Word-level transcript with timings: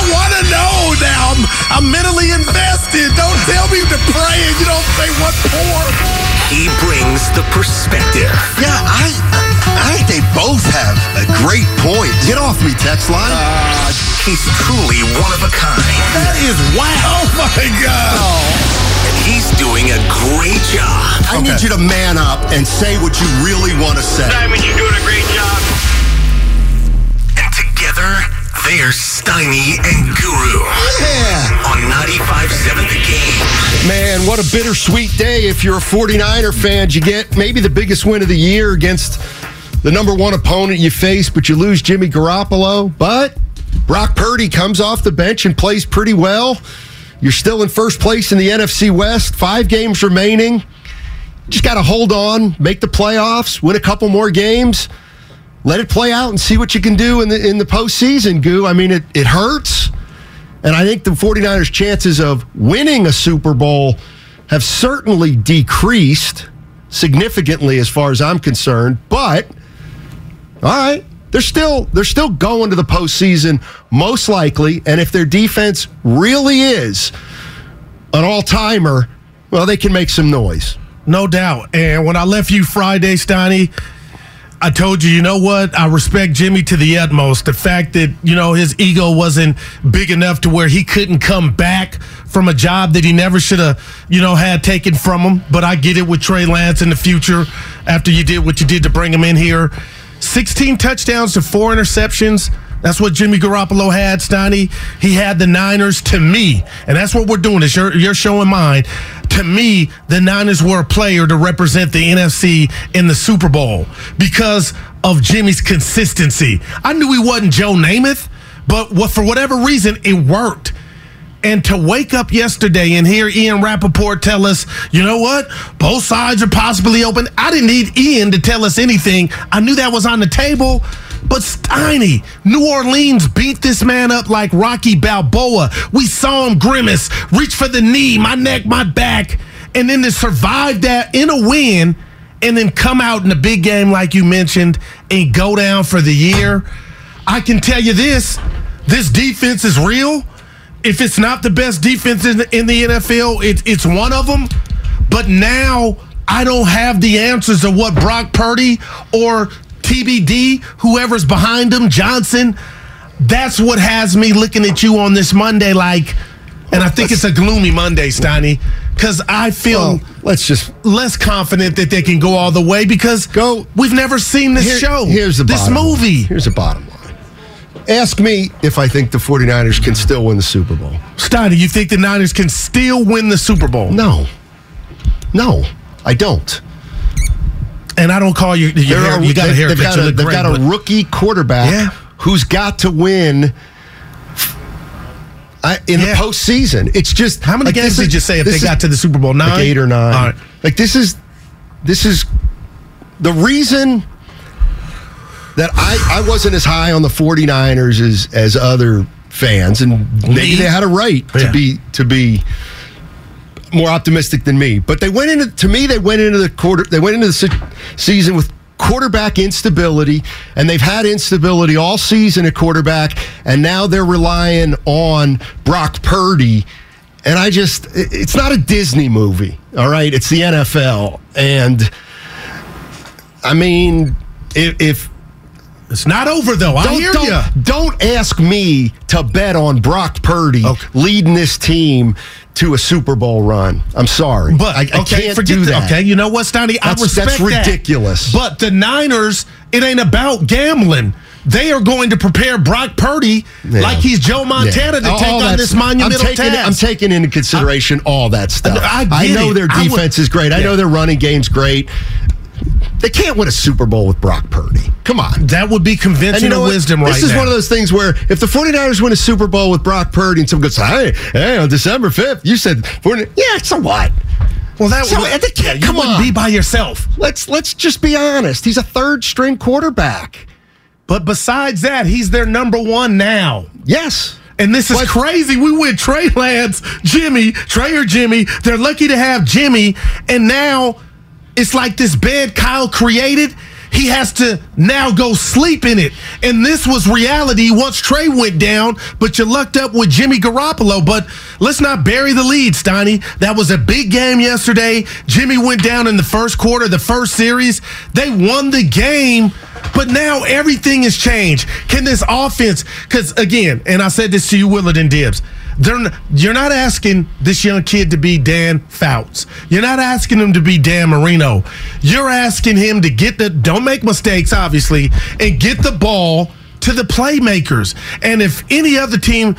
I 0.00 0.08
want 0.08 0.32
to 0.32 0.42
know 0.48 0.72
now. 0.96 1.36
I'm, 1.36 1.42
I'm 1.76 1.86
mentally 1.92 2.32
invested. 2.32 3.12
Don't 3.20 3.40
tell 3.44 3.68
me 3.68 3.84
to 3.84 3.98
pray 4.16 4.38
and 4.48 4.56
you 4.56 4.64
don't 4.64 4.88
say 4.96 5.12
what 5.20 5.36
for. 5.52 5.76
He 6.48 6.72
brings 6.80 7.28
the 7.36 7.44
perspective. 7.52 8.32
Yeah, 8.56 8.72
I 8.72 9.12
I 9.76 10.00
think 10.00 10.08
they 10.08 10.22
both 10.32 10.64
have 10.72 10.96
a 11.20 11.28
great 11.44 11.68
point. 11.84 12.10
Get 12.24 12.40
off 12.40 12.58
me, 12.64 12.72
text 12.80 13.12
line. 13.12 13.28
Uh, 13.28 13.92
he's 14.24 14.40
truly 14.64 15.04
one 15.20 15.32
of 15.36 15.44
a 15.44 15.52
kind. 15.52 16.00
That 16.16 16.34
is 16.42 16.56
wow. 16.74 16.88
Oh 16.88 17.28
my 17.36 17.68
God. 17.78 18.16
And 19.04 19.14
he's 19.28 19.46
doing 19.60 19.92
a 19.92 20.00
great 20.10 20.64
job. 20.72 20.88
I 21.28 21.38
okay. 21.38 21.52
need 21.52 21.60
you 21.60 21.70
to 21.76 21.78
man 21.78 22.16
up 22.16 22.40
and 22.50 22.66
say 22.66 22.96
what 23.04 23.20
you 23.20 23.28
really 23.44 23.76
want 23.76 24.00
to 24.00 24.04
say. 24.04 24.26
Simon, 24.32 24.58
you're 24.64 24.80
doing 24.80 24.96
a 24.96 25.04
great 25.04 25.28
job. 25.30 25.60
And 27.36 27.50
together, 27.52 28.39
they're 28.64 28.90
Steiny 28.90 29.78
and 29.78 30.16
Guru. 30.16 30.62
Yeah. 31.00 31.70
On 31.70 31.78
95.7 31.90 32.88
The 32.88 33.00
Game. 33.06 33.88
Man, 33.88 34.26
what 34.26 34.38
a 34.38 34.52
bittersweet 34.52 35.16
day 35.16 35.46
if 35.46 35.64
you're 35.64 35.78
a 35.78 35.80
49er 35.80 36.54
fan. 36.54 36.90
You 36.90 37.00
get 37.00 37.36
maybe 37.36 37.60
the 37.60 37.70
biggest 37.70 38.04
win 38.04 38.22
of 38.22 38.28
the 38.28 38.36
year 38.36 38.72
against 38.72 39.20
the 39.82 39.90
number 39.90 40.14
one 40.14 40.34
opponent 40.34 40.78
you 40.78 40.90
face, 40.90 41.30
but 41.30 41.48
you 41.48 41.56
lose 41.56 41.80
Jimmy 41.82 42.08
Garoppolo. 42.08 42.92
But 42.98 43.36
Brock 43.86 44.16
Purdy 44.16 44.48
comes 44.48 44.80
off 44.80 45.02
the 45.02 45.12
bench 45.12 45.46
and 45.46 45.56
plays 45.56 45.86
pretty 45.86 46.14
well. 46.14 46.60
You're 47.20 47.32
still 47.32 47.62
in 47.62 47.68
first 47.68 48.00
place 48.00 48.32
in 48.32 48.38
the 48.38 48.48
NFC 48.48 48.90
West, 48.90 49.34
five 49.34 49.68
games 49.68 50.02
remaining. 50.02 50.62
Just 51.48 51.64
got 51.64 51.74
to 51.74 51.82
hold 51.82 52.12
on, 52.12 52.56
make 52.58 52.80
the 52.80 52.86
playoffs, 52.86 53.62
win 53.62 53.76
a 53.76 53.80
couple 53.80 54.08
more 54.08 54.30
games, 54.30 54.88
let 55.64 55.80
it 55.80 55.88
play 55.88 56.12
out, 56.12 56.30
and 56.30 56.40
see 56.40 56.56
what 56.56 56.74
you 56.74 56.80
can 56.80 56.96
do 56.96 57.20
in 57.20 57.28
the 57.28 57.48
in 57.48 57.58
the 57.58 57.66
postseason. 57.66 58.42
Goo, 58.42 58.66
I 58.66 58.72
mean, 58.72 58.90
it 58.90 59.02
it 59.14 59.26
hurts, 59.26 59.90
and 60.62 60.74
I 60.74 60.84
think 60.84 61.04
the 61.04 61.10
49ers' 61.10 61.70
chances 61.70 62.20
of 62.20 62.44
winning 62.54 63.06
a 63.06 63.12
Super 63.12 63.54
Bowl 63.54 63.96
have 64.48 64.62
certainly 64.62 65.36
decreased 65.36 66.48
significantly, 66.88 67.78
as 67.78 67.88
far 67.88 68.10
as 68.10 68.20
I'm 68.20 68.38
concerned. 68.38 68.98
But 69.08 69.46
all 70.62 70.70
right, 70.70 71.04
they're 71.30 71.40
still 71.40 71.84
they're 71.92 72.04
still 72.04 72.30
going 72.30 72.70
to 72.70 72.76
the 72.76 72.82
postseason 72.82 73.62
most 73.90 74.28
likely, 74.28 74.82
and 74.86 75.00
if 75.00 75.12
their 75.12 75.24
defense 75.24 75.88
really 76.04 76.60
is 76.60 77.12
an 78.12 78.24
all 78.24 78.42
timer, 78.42 79.08
well, 79.50 79.66
they 79.66 79.76
can 79.76 79.92
make 79.92 80.10
some 80.10 80.30
noise. 80.30 80.78
No 81.06 81.26
doubt. 81.26 81.74
And 81.74 82.04
when 82.04 82.16
I 82.16 82.24
left 82.24 82.50
you 82.50 82.64
Friday, 82.64 83.14
Steiny, 83.14 83.72
I 84.62 84.68
told 84.68 85.02
you, 85.02 85.10
you 85.10 85.22
know 85.22 85.38
what? 85.38 85.74
I 85.78 85.86
respect 85.86 86.34
Jimmy 86.34 86.62
to 86.64 86.76
the 86.76 86.98
utmost. 86.98 87.46
The 87.46 87.54
fact 87.54 87.94
that, 87.94 88.14
you 88.22 88.34
know, 88.34 88.52
his 88.52 88.78
ego 88.78 89.10
wasn't 89.10 89.56
big 89.90 90.10
enough 90.10 90.42
to 90.42 90.50
where 90.50 90.68
he 90.68 90.84
couldn't 90.84 91.20
come 91.20 91.54
back 91.54 92.02
from 92.26 92.46
a 92.46 92.52
job 92.52 92.92
that 92.92 93.02
he 93.02 93.14
never 93.14 93.40
should 93.40 93.58
have, 93.58 93.82
you 94.10 94.20
know, 94.20 94.34
had 94.34 94.62
taken 94.62 94.94
from 94.94 95.22
him. 95.22 95.44
But 95.50 95.64
I 95.64 95.76
get 95.76 95.96
it 95.96 96.06
with 96.06 96.20
Trey 96.20 96.44
Lance 96.44 96.82
in 96.82 96.90
the 96.90 96.96
future 96.96 97.44
after 97.86 98.10
you 98.10 98.22
did 98.22 98.40
what 98.40 98.60
you 98.60 98.66
did 98.66 98.82
to 98.82 98.90
bring 98.90 99.14
him 99.14 99.24
in 99.24 99.34
here. 99.34 99.70
16 100.20 100.76
touchdowns 100.76 101.32
to 101.34 101.42
four 101.42 101.74
interceptions. 101.74 102.50
That's 102.82 103.00
what 103.00 103.12
Jimmy 103.12 103.38
Garoppolo 103.38 103.92
had, 103.92 104.20
Steiny. 104.20 104.70
He 105.00 105.14
had 105.14 105.38
the 105.38 105.46
Niners 105.46 106.00
to 106.02 106.20
me, 106.20 106.64
and 106.86 106.96
that's 106.96 107.14
what 107.14 107.28
we're 107.28 107.36
doing. 107.36 107.62
Is 107.62 107.76
you're, 107.76 107.94
you're 107.94 108.14
showing 108.14 108.48
mine. 108.48 108.84
To 109.30 109.44
me, 109.44 109.90
the 110.08 110.20
Niners 110.20 110.62
were 110.62 110.80
a 110.80 110.84
player 110.84 111.26
to 111.26 111.36
represent 111.36 111.92
the 111.92 112.10
NFC 112.10 112.72
in 112.94 113.06
the 113.06 113.14
Super 113.14 113.48
Bowl 113.48 113.86
because 114.18 114.72
of 115.04 115.22
Jimmy's 115.22 115.60
consistency. 115.60 116.60
I 116.82 116.92
knew 116.92 117.12
he 117.12 117.18
wasn't 117.18 117.52
Joe 117.52 117.74
Namath, 117.74 118.28
but 118.66 118.92
what, 118.92 119.10
for 119.10 119.24
whatever 119.24 119.56
reason, 119.56 119.98
it 120.04 120.14
worked. 120.14 120.72
And 121.42 121.64
to 121.66 121.76
wake 121.76 122.12
up 122.12 122.32
yesterday 122.32 122.94
and 122.94 123.06
hear 123.06 123.26
Ian 123.26 123.62
Rapoport 123.62 124.22
tell 124.22 124.44
us, 124.44 124.66
you 124.90 125.02
know 125.02 125.18
what, 125.18 125.48
both 125.78 126.02
sides 126.04 126.42
are 126.42 126.48
possibly 126.48 127.02
open. 127.02 127.28
I 127.38 127.50
didn't 127.50 127.68
need 127.68 127.98
Ian 127.98 128.30
to 128.32 128.40
tell 128.40 128.64
us 128.64 128.78
anything. 128.78 129.30
I 129.50 129.60
knew 129.60 129.74
that 129.76 129.90
was 129.90 130.04
on 130.04 130.20
the 130.20 130.26
table. 130.26 130.82
But 131.30 131.40
Steiny, 131.40 132.22
New 132.44 132.68
Orleans 132.68 133.26
beat 133.26 133.62
this 133.62 133.82
man 133.82 134.12
up 134.12 134.28
like 134.28 134.52
Rocky 134.52 134.96
Balboa. 134.96 135.70
We 135.92 136.06
saw 136.06 136.46
him 136.46 136.58
grimace, 136.58 137.08
reach 137.32 137.54
for 137.54 137.68
the 137.68 137.80
knee, 137.80 138.18
my 138.18 138.34
neck, 138.34 138.66
my 138.66 138.84
back, 138.84 139.40
and 139.74 139.88
then 139.88 140.02
to 140.02 140.12
survive 140.12 140.82
that 140.82 141.14
in 141.14 141.30
a 141.30 141.48
win 141.48 141.96
and 142.42 142.56
then 142.56 142.70
come 142.70 143.00
out 143.00 143.24
in 143.24 143.30
a 143.30 143.36
big 143.36 143.62
game 143.62 143.90
like 143.90 144.12
you 144.12 144.24
mentioned 144.24 144.78
and 145.10 145.32
go 145.32 145.56
down 145.56 145.84
for 145.84 146.02
the 146.02 146.14
year. 146.14 146.64
I 147.26 147.40
can 147.40 147.60
tell 147.60 147.80
you 147.80 147.94
this 147.94 148.38
this 148.86 149.08
defense 149.08 149.64
is 149.64 149.78
real 149.78 150.24
if 150.82 151.00
it's 151.00 151.18
not 151.18 151.42
the 151.42 151.50
best 151.50 151.82
defense 151.82 152.24
in 152.24 152.38
the, 152.38 152.56
in 152.56 152.66
the 152.66 152.84
NFL, 152.84 153.44
it, 153.44 153.62
it's 153.66 153.84
one 153.84 154.12
of 154.12 154.26
them. 154.26 154.48
But 155.10 155.28
now 155.28 155.96
I 156.26 156.44
don't 156.44 156.66
have 156.68 157.00
the 157.00 157.18
answers 157.18 157.64
of 157.64 157.76
what 157.76 157.94
Brock 157.94 158.32
Purdy 158.32 158.80
or 159.12 159.48
TBD, 159.90 160.62
whoever's 160.78 161.24
behind 161.24 161.74
him, 161.74 161.88
Johnson. 161.88 162.56
That's 163.18 163.58
what 163.58 163.80
has 163.80 164.16
me 164.16 164.32
looking 164.32 164.64
at 164.64 164.84
you 164.84 164.98
on 164.98 165.14
this 165.14 165.34
Monday 165.34 165.72
like, 165.72 166.14
and 166.72 166.82
I 166.82 166.88
think 166.88 167.10
it's 167.10 167.24
a 167.24 167.32
gloomy 167.32 167.72
Monday, 167.72 168.08
Steiny, 168.08 168.60
because 168.94 169.20
I 169.28 169.50
feel 169.50 169.80
well, 169.80 170.00
let's 170.22 170.46
just 170.46 170.72
less 170.84 171.16
confident 171.16 171.74
that 171.74 171.90
they 171.90 172.02
can 172.02 172.20
go 172.20 172.34
all 172.34 172.52
the 172.52 172.64
way 172.64 172.84
because 172.84 173.26
go. 173.26 173.66
We've 173.74 173.92
never 173.92 174.20
seen 174.20 174.54
this 174.54 174.64
Here, 174.64 174.78
show. 174.78 175.04
Here's 175.06 175.38
the 175.38 175.44
this 175.44 175.68
movie. 175.68 176.22
Here's 176.22 176.44
the 176.44 176.52
bottom 176.52 176.88
line. 176.88 177.16
Ask 177.88 178.20
me 178.20 178.50
if 178.62 178.78
I 178.78 178.86
think 178.86 179.10
the 179.10 179.18
49ers 179.18 179.82
can 179.82 179.96
still 179.96 180.24
win 180.24 180.36
the 180.36 180.42
Super 180.42 180.76
Bowl. 180.76 180.94
Steiner, 181.16 181.56
you 181.56 181.68
think 181.68 181.90
the 181.90 181.96
Niners 181.96 182.32
can 182.32 182.48
still 182.48 183.04
win 183.04 183.28
the 183.28 183.38
Super 183.38 183.66
Bowl? 183.66 183.90
No. 183.90 184.26
No, 185.34 185.64
I 186.04 186.14
don't. 186.14 186.60
And 188.00 188.10
I 188.10 188.18
don't 188.18 188.34
call 188.34 188.56
you. 188.56 188.68
You, 188.68 188.96
hair, 188.96 189.22
you 189.22 189.34
got 189.34 189.50
a 189.50 189.54
haircut. 189.54 189.76
They've 189.76 189.86
got, 189.86 189.98
a, 189.98 190.02
they've 190.12 190.26
great, 190.26 190.32
got 190.34 190.58
a 190.58 190.62
rookie 190.62 191.04
quarterback 191.04 191.70
yeah. 191.70 191.86
who's 192.18 192.44
got 192.44 192.80
to 192.80 192.90
win 192.90 193.52
I, 195.62 195.78
in 195.86 196.00
yeah. 196.00 196.06
the 196.06 196.12
postseason. 196.14 196.94
It's 196.96 197.12
just 197.12 197.42
how 197.42 197.56
many 197.56 197.68
like 197.68 197.74
games 197.74 197.96
did 197.96 198.14
you 198.14 198.20
say 198.20 198.40
if 198.40 198.46
they 198.46 198.58
got 198.58 198.80
to 198.80 198.88
the 198.88 198.96
Super 198.96 199.18
Bowl? 199.18 199.34
Nine, 199.34 199.50
like 199.50 199.60
eight 199.60 199.78
or 199.78 199.86
nine. 199.86 200.34
Like 200.62 200.76
this 200.76 200.96
is 200.96 201.16
this 201.84 202.04
is 202.04 202.24
the 203.20 203.32
reason 203.32 204.02
that 205.56 205.70
I, 205.74 206.22
I 206.22 206.28
wasn't 206.28 206.54
as 206.54 206.64
high 206.64 206.92
on 206.92 207.02
the 207.02 207.08
49ers 207.08 208.00
as 208.00 208.32
as 208.32 208.56
other 208.56 209.06
fans 209.28 209.80
and 209.80 210.10
maybe 210.22 210.56
they 210.56 210.64
had 210.64 210.82
a 210.82 210.88
right 210.88 211.26
to 211.28 211.40
yeah. 211.40 211.52
be 211.52 211.78
to 211.92 212.04
be 212.04 212.42
more 213.72 213.88
optimistic 213.88 214.44
than 214.44 214.58
me. 214.58 214.78
But 214.78 215.00
they 215.00 215.08
went 215.08 215.30
into 215.30 215.50
to 215.56 215.68
me 215.68 215.86
they 215.86 215.98
went 215.98 216.20
into 216.20 216.38
the 216.38 216.50
quarter 216.50 216.84
they 216.84 217.00
went 217.00 217.14
into 217.14 217.28
the 217.28 217.32
se- 217.32 217.48
season 217.96 218.34
with 218.36 218.52
quarterback 218.78 219.38
instability 219.38 220.22
and 220.56 220.68
they've 220.68 220.80
had 220.80 221.04
instability 221.04 221.76
all 221.76 221.98
season 221.98 222.46
at 222.46 222.54
quarterback 222.54 223.18
and 223.44 223.60
now 223.60 223.86
they're 223.86 224.04
relying 224.04 224.74
on 224.86 225.38
Brock 225.64 226.02
Purdy. 226.02 226.64
And 227.24 227.38
I 227.38 227.50
just 227.50 227.86
it's 227.92 228.34
not 228.34 228.52
a 228.52 228.56
Disney 228.56 229.08
movie 229.08 229.58
all 229.76 229.90
right? 229.90 230.12
It's 230.12 230.28
the 230.30 230.40
NFL 230.40 231.20
and 231.36 231.90
I 233.44 233.54
mean 233.54 234.16
if, 234.54 234.80
if 234.80 235.10
it's 235.90 236.06
not 236.06 236.28
over 236.28 236.56
though. 236.56 236.76
I 236.76 236.84
don't, 236.84 237.00
hear 237.00 237.12
don't, 237.12 237.26
you. 237.26 237.62
Don't 237.62 238.02
ask 238.02 238.38
me 238.38 238.92
to 239.08 239.22
bet 239.22 239.56
on 239.56 239.80
Brock 239.80 240.22
Purdy 240.22 240.64
Okay. 240.64 240.86
leading 240.94 241.34
this 241.34 241.58
team 241.58 242.16
to 242.54 242.74
a 242.74 242.78
Super 242.78 243.16
Bowl 243.16 243.42
run. 243.42 243.82
I'm 243.94 244.06
sorry, 244.06 244.54
But 244.56 244.76
I, 244.76 244.80
I 244.96 245.00
okay, 245.02 245.22
can't 245.22 245.36
forget 245.36 245.56
do 245.58 245.64
that. 245.66 245.80
that. 245.80 245.90
Okay, 245.92 246.02
you 246.02 246.16
know 246.16 246.28
what, 246.28 246.46
Stoney? 246.46 246.78
I 246.80 246.92
respect 246.92 247.14
that's 247.28 247.38
that. 247.38 247.44
ridiculous. 247.66 248.32
But 248.32 248.58
the 248.58 248.70
Niners, 248.70 249.46
it 249.72 249.82
ain't 249.82 250.00
about 250.00 250.46
gambling. 250.46 251.14
They 251.46 251.72
are 251.72 251.80
going 251.80 252.10
to 252.10 252.18
prepare 252.18 252.58
Brock 252.58 252.98
Purdy 252.98 253.46
Yeah. 253.66 253.80
like 253.80 253.96
he's 253.98 254.18
Joe 254.18 254.44
Montana 254.44 254.98
Yeah. 254.98 255.00
to 255.00 255.10
All 255.10 255.18
take 255.18 255.32
on 255.42 255.56
this 255.56 255.72
monumental 255.72 256.20
I'm 256.20 256.26
taking, 256.36 256.52
task. 256.52 256.66
I'm 256.66 256.74
taking 256.74 257.12
into 257.12 257.28
consideration 257.30 258.00
all 258.04 258.28
that 258.30 258.50
stuff. 258.50 258.78
I 258.82 259.06
get 259.06 259.34
know 259.36 259.50
it. 259.52 259.54
their 259.54 259.66
I 259.70 259.82
would- 259.84 259.88
defense 259.90 260.18
is 260.18 260.28
great. 260.28 260.52
I 260.52 260.60
know 260.60 260.76
their 260.76 260.86
running 260.86 261.18
game's 261.18 261.48
great. 261.48 261.88
They 263.00 263.10
can't 263.10 263.36
win 263.36 263.48
a 263.48 263.52
Super 263.52 263.86
Bowl 263.86 264.06
with 264.06 264.20
Brock 264.20 264.48
Purdy. 264.50 264.92
Come 265.04 265.18
on. 265.20 265.46
that 265.46 265.68
would 265.70 265.82
be 265.82 265.96
convincing 265.96 266.44
you 266.44 266.50
know 266.50 266.62
wisdom 266.64 267.02
right 267.02 267.12
This 267.14 267.22
is 267.24 267.32
now. 267.32 267.38
one 267.38 267.46
of 267.46 267.52
those 267.52 267.68
things 267.68 267.92
where 267.92 268.10
if 268.28 268.40
the 268.40 268.46
49ers 268.46 269.00
win 269.00 269.12
a 269.12 269.16
Super 269.16 269.46
Bowl 269.46 269.70
with 269.70 269.82
Brock 269.82 270.12
Purdy 270.12 270.40
and 270.42 270.48
someone 270.50 270.64
goes, 270.64 270.76
hey, 270.76 271.12
hey, 271.32 271.56
on 271.56 271.68
December 271.68 272.08
5th, 272.10 272.42
you 272.44 272.56
said, 272.56 272.86
49 272.86 273.32
yeah, 273.36 273.56
so 273.58 273.78
what? 273.78 274.12
well, 274.78 274.88
that 274.90 275.06
So, 275.06 275.18
would, 275.20 275.54
can't- 275.54 275.82
come 275.82 275.98
on. 275.98 276.22
be 276.22 276.30
by 276.30 276.48
yourself. 276.48 277.06
Let's 277.18 277.48
let's 277.48 277.74
just 277.74 278.00
be 278.02 278.16
honest. 278.16 278.64
He's 278.64 278.76
a 278.78 278.82
third 278.82 279.24
string 279.24 279.56
quarterback. 279.58 280.46
But 281.06 281.24
besides 281.24 281.80
that, 281.82 282.06
he's 282.06 282.30
their 282.30 282.46
number 282.46 282.78
one 282.80 283.16
now. 283.16 283.66
Yes. 283.84 284.38
And 284.58 284.74
this 284.74 284.90
is 284.90 285.02
crazy. 285.10 285.56
We 285.56 285.76
went 285.76 285.98
Trey 285.98 286.28
Lance, 286.28 286.82
Jimmy, 287.02 287.52
Trey 287.52 287.96
or 287.96 288.04
Jimmy. 288.04 288.44
They're 288.62 288.76
lucky 288.78 289.08
to 289.08 289.16
have 289.16 289.44
Jimmy. 289.44 289.96
And 290.28 290.46
now 290.46 291.00
it's 291.60 291.74
like 291.74 291.96
this 291.96 292.16
bed 292.16 292.54
Kyle 292.54 292.88
created. 292.88 293.54
He 293.92 294.06
has 294.06 294.32
to 294.34 294.60
now 294.76 295.10
go 295.10 295.34
sleep 295.34 295.84
in 295.84 295.98
it. 295.98 296.12
And 296.42 296.64
this 296.64 296.86
was 296.86 297.08
reality 297.08 297.70
once 297.70 297.98
Trey 297.98 298.28
went 298.28 298.58
down, 298.58 298.96
but 299.18 299.38
you 299.38 299.44
lucked 299.44 299.76
up 299.76 299.92
with 299.92 300.10
Jimmy 300.10 300.38
Garoppolo. 300.38 301.04
But 301.04 301.26
let's 301.58 301.80
not 301.80 302.04
bury 302.04 302.32
the 302.32 302.44
lead, 302.44 302.74
Steiny. 302.74 303.22
That 303.38 303.56
was 303.56 303.70
a 303.70 303.76
big 303.76 304.10
game 304.10 304.40
yesterday. 304.40 305.04
Jimmy 305.26 305.58
went 305.58 305.82
down 305.82 306.06
in 306.06 306.16
the 306.16 306.22
first 306.22 306.56
quarter, 306.56 306.88
the 306.88 306.98
first 306.98 307.34
series. 307.34 307.82
They 308.14 308.30
won 308.30 308.70
the 308.70 308.84
game. 308.84 309.50
But 309.94 310.08
now 310.08 310.44
everything 310.44 311.02
has 311.02 311.16
changed. 311.16 311.68
Can 311.88 312.04
this 312.04 312.22
offense? 312.28 312.84
Because 313.02 313.32
again, 313.32 313.82
and 313.86 314.00
I 314.00 314.08
said 314.08 314.30
this 314.30 314.48
to 314.50 314.58
you, 314.58 314.68
Willard 314.68 314.96
and 314.96 315.10
Dibbs. 315.10 315.42
They're 315.78 316.12
you're 316.32 316.54
not 316.54 316.72
asking 316.72 317.28
this 317.40 317.64
young 317.64 317.82
kid 317.82 318.10
to 318.10 318.16
be 318.16 318.38
Dan 318.38 318.80
Fouts. 318.88 319.46
You're 319.68 319.82
not 319.82 319.98
asking 319.98 320.38
him 320.38 320.52
to 320.52 320.60
be 320.60 320.78
Dan 320.78 321.10
Marino. 321.10 321.64
You're 322.00 322.28
asking 322.28 322.76
him 322.76 323.02
to 323.02 323.10
get 323.10 323.38
the 323.38 323.50
don't 323.50 323.84
make 323.84 324.02
mistakes, 324.02 324.52
obviously, 324.52 325.10
and 325.38 325.58
get 325.60 325.82
the 325.82 325.92
ball 325.92 326.50
to 326.80 326.92
the 326.92 327.02
playmakers. 327.02 327.94
And 328.22 328.40
if 328.42 328.64
any 328.70 328.96
other 328.98 329.18
team 329.18 329.56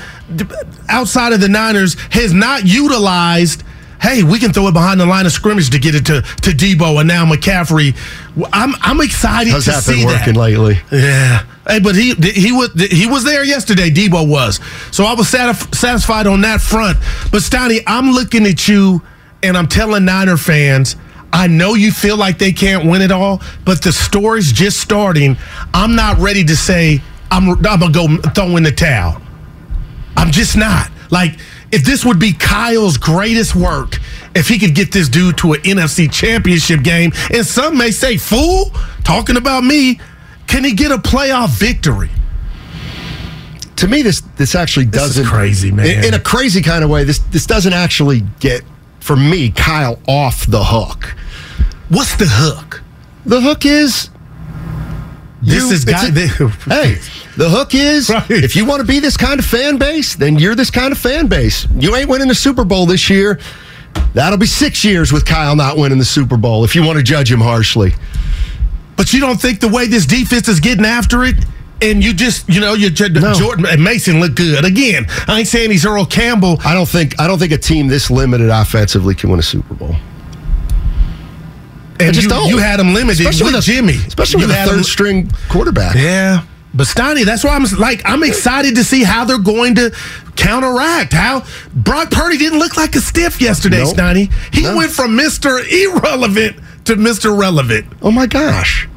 outside 0.90 1.34
of 1.34 1.42
the 1.42 1.50
Niners 1.50 1.96
has 2.12 2.34
not 2.34 2.66
utilized 2.66 3.64
hey, 4.02 4.24
we 4.24 4.40
can 4.40 4.52
throw 4.52 4.68
it 4.68 4.74
behind 4.74 5.00
the 5.00 5.06
line 5.06 5.26
of 5.26 5.32
scrimmage 5.32 5.70
to 5.70 5.80
get 5.80 5.94
it 5.94 6.06
to, 6.08 6.22
to 6.22 6.50
Deebo 6.50 7.00
and 7.00 7.08
now 7.08 7.24
McCaffrey. 7.24 7.96
I'm 8.52 8.74
I'm 8.82 9.00
excited 9.02 9.54
How's 9.54 9.66
to 9.66 9.72
that 9.72 9.84
see 9.84 9.98
been 9.98 10.08
working 10.08 10.34
that. 10.34 10.40
lately? 10.40 10.80
Yeah. 10.92 11.44
Hey, 11.72 11.80
but 11.80 11.96
he 11.96 12.14
he 12.16 12.52
was 12.52 12.70
he 12.74 13.08
was 13.08 13.24
there 13.24 13.46
yesterday. 13.46 13.90
Deebo 13.90 14.28
was, 14.28 14.60
so 14.92 15.06
I 15.06 15.14
was 15.14 15.32
satisf- 15.32 15.74
satisfied 15.74 16.28
on 16.28 16.42
that 16.42 16.60
front. 16.60 16.98
But 17.32 17.44
Stoney, 17.44 17.80
I'm 17.88 18.12
looking 18.12 18.46
at 18.46 18.68
you, 18.68 19.02
and 19.42 19.58
I'm 19.58 19.68
telling 19.68 20.04
Niner 20.04 20.36
fans, 20.36 20.98
I 21.32 21.48
know 21.48 21.76
you 21.76 21.94
feel 21.94 22.18
like 22.18 22.38
they 22.40 22.52
can't 22.52 22.86
win 22.86 23.02
it 23.02 23.10
all, 23.10 23.42
but 23.64 23.82
the 23.82 23.94
story's 23.94 24.52
just 24.52 24.82
starting. 24.82 25.38
I'm 25.74 25.96
not 25.96 26.18
ready 26.18 26.44
to 26.44 26.58
say 26.58 27.02
I'm 27.32 27.52
I'm 27.52 27.62
gonna 27.62 27.90
go 27.90 28.18
throw 28.18 28.58
in 28.58 28.64
the 28.64 28.74
towel. 28.74 29.22
I'm 30.18 30.32
just 30.32 30.58
not. 30.58 30.92
Like, 31.10 31.40
if 31.72 31.84
this 31.84 32.04
would 32.04 32.20
be 32.20 32.34
Kyle's 32.34 32.98
greatest 32.98 33.56
work, 33.56 33.98
if 34.36 34.50
he 34.50 34.60
could 34.60 34.76
get 34.76 34.92
this 34.92 35.08
dude 35.08 35.38
to 35.38 35.54
an 35.54 35.62
NFC 35.62 36.12
championship 36.12 36.84
game, 36.84 37.14
and 37.34 37.46
some 37.46 37.78
may 37.78 37.92
say, 37.92 38.18
fool, 38.18 38.72
talking 39.06 39.38
about 39.38 39.64
me, 39.64 40.02
can 40.52 40.64
he 40.64 40.74
get 40.74 40.92
a 40.92 40.98
playoff 40.98 41.50
victory? 41.58 42.10
To 43.78 43.88
me, 43.88 44.02
this 44.04 44.22
this 44.38 44.54
actually 44.54 44.86
This 44.86 45.02
is 45.04 45.16
doesn't 45.16 45.26
crazy, 45.26 45.72
man. 45.72 45.88
In, 45.88 46.04
in 46.06 46.14
a 46.14 46.20
crazy 46.20 46.62
kind 46.62 46.84
of 46.84 46.90
way, 46.90 47.04
this 47.04 47.18
this 47.32 47.46
doesn't 47.48 47.74
actually 47.74 48.22
get 48.40 48.62
for 49.00 49.16
me 49.16 49.50
Kyle 49.50 49.98
off 50.08 50.46
the 50.46 50.64
hook. 50.64 51.16
What's 51.90 52.16
the 52.18 52.28
hook? 52.28 52.82
The 53.26 53.42
hook 53.42 53.66
is 53.66 54.10
This 55.42 55.64
you- 55.64 55.72
is 55.72 55.86
guy. 55.86 56.08
a- 56.08 56.12
hey, 56.70 56.98
the 57.38 57.50
hook 57.50 57.74
is 57.74 58.10
Right. 58.14 58.30
if 58.30 58.56
you 58.56 58.66
want 58.66 58.82
to 58.82 58.88
be 58.88 59.00
this 59.00 59.18
kind 59.18 59.40
of 59.40 59.46
fan 59.46 59.78
base, 59.78 60.16
then 60.16 60.38
you're 60.38 60.56
this 60.56 60.70
kind 60.70 60.92
of 60.92 60.98
fan 61.00 61.28
base. 61.28 61.68
You 61.76 61.96
ain't 61.96 62.10
winning 62.10 62.28
the 62.28 62.36
Super 62.36 62.64
Bowl 62.64 62.86
this 62.86 63.10
year. 63.10 63.40
That'll 64.14 64.38
be 64.38 64.46
six 64.46 64.86
years 64.86 65.12
with 65.12 65.26
Kyle 65.26 65.56
not 65.56 65.78
winning 65.78 65.98
the 65.98 66.06
Super 66.06 66.38
Bowl 66.38 66.64
if 66.64 66.76
you 66.76 66.84
want 66.84 66.98
to 66.98 67.04
judge 67.04 67.32
him 67.32 67.42
harshly. 67.42 67.94
But 69.02 69.12
you 69.14 69.20
don't 69.20 69.42
think 69.42 69.60
the 69.62 69.68
way 69.68 69.88
this 69.88 70.06
defense 70.06 70.48
is 70.48 70.60
getting 70.60 70.86
after 70.86 71.24
it, 71.24 71.34
and 71.82 72.04
you 72.04 72.14
just, 72.14 72.48
you 72.48 72.60
know, 72.62 72.76
you 72.76 72.92
No. 73.14 73.34
Jordan 73.34 73.66
and 73.66 73.84
Mason 73.84 74.20
look 74.20 74.36
good 74.36 74.64
again. 74.64 75.08
I 75.28 75.40
ain't 75.40 75.48
saying 75.48 75.72
he's 75.72 75.88
Earl 75.88 76.06
Campbell. 76.06 76.62
I 76.64 76.76
don't 76.76 76.88
think 76.88 77.20
I 77.20 77.26
don't 77.26 77.40
think 77.40 77.52
a 77.52 77.58
team 77.58 77.88
this 77.88 78.12
limited 78.12 78.50
offensively 78.50 79.16
can 79.16 79.32
win 79.32 79.40
a 79.40 79.42
Super 79.42 79.74
Bowl. 79.74 79.96
And 82.00 82.14
just 82.14 82.26
you, 82.26 82.30
don't. 82.30 82.48
you 82.48 82.60
had 82.60 82.80
him 82.80 82.94
limited 82.94 83.26
Especially 83.26 83.54
with 83.54 83.56
a- 83.56 83.66
Jimmy, 83.66 83.96
Especially 84.06 84.42
You 84.42 84.48
with 84.48 84.56
a 84.56 84.60
had 84.60 84.68
him- 84.70 84.76
third 84.76 84.86
string 84.86 85.32
quarterback. 85.50 85.96
Yeah. 85.96 86.44
But 86.76 86.86
Steiny, 86.86 87.26
that's 87.26 87.44
why 87.44 87.56
I'm 87.56 87.66
like 87.80 88.04
I'm 88.06 88.22
excited 88.22 88.76
to 88.76 88.84
see 88.84 89.04
how 89.04 89.26
they're 89.26 89.40
going 89.40 89.74
to 89.76 89.92
counteract. 90.36 91.12
How 91.12 91.44
Brock 91.74 92.12
Purdy 92.12 92.38
didn't 92.38 92.60
look 92.60 92.78
like 92.78 92.96
a 92.96 93.02
stiff 93.02 93.42
yesterday, 93.42 93.84
Nope. 93.84 94.30
He 94.54 94.62
No. 94.62 94.76
went 94.78 94.92
from 94.92 95.18
Mr. 95.18 95.60
Irrelevant 95.68 96.58
to 96.86 96.96
Mr. 96.98 97.36
Relevant. 97.38 97.86
Oh 98.02 98.10
my 98.12 98.26
gosh. 98.26 98.88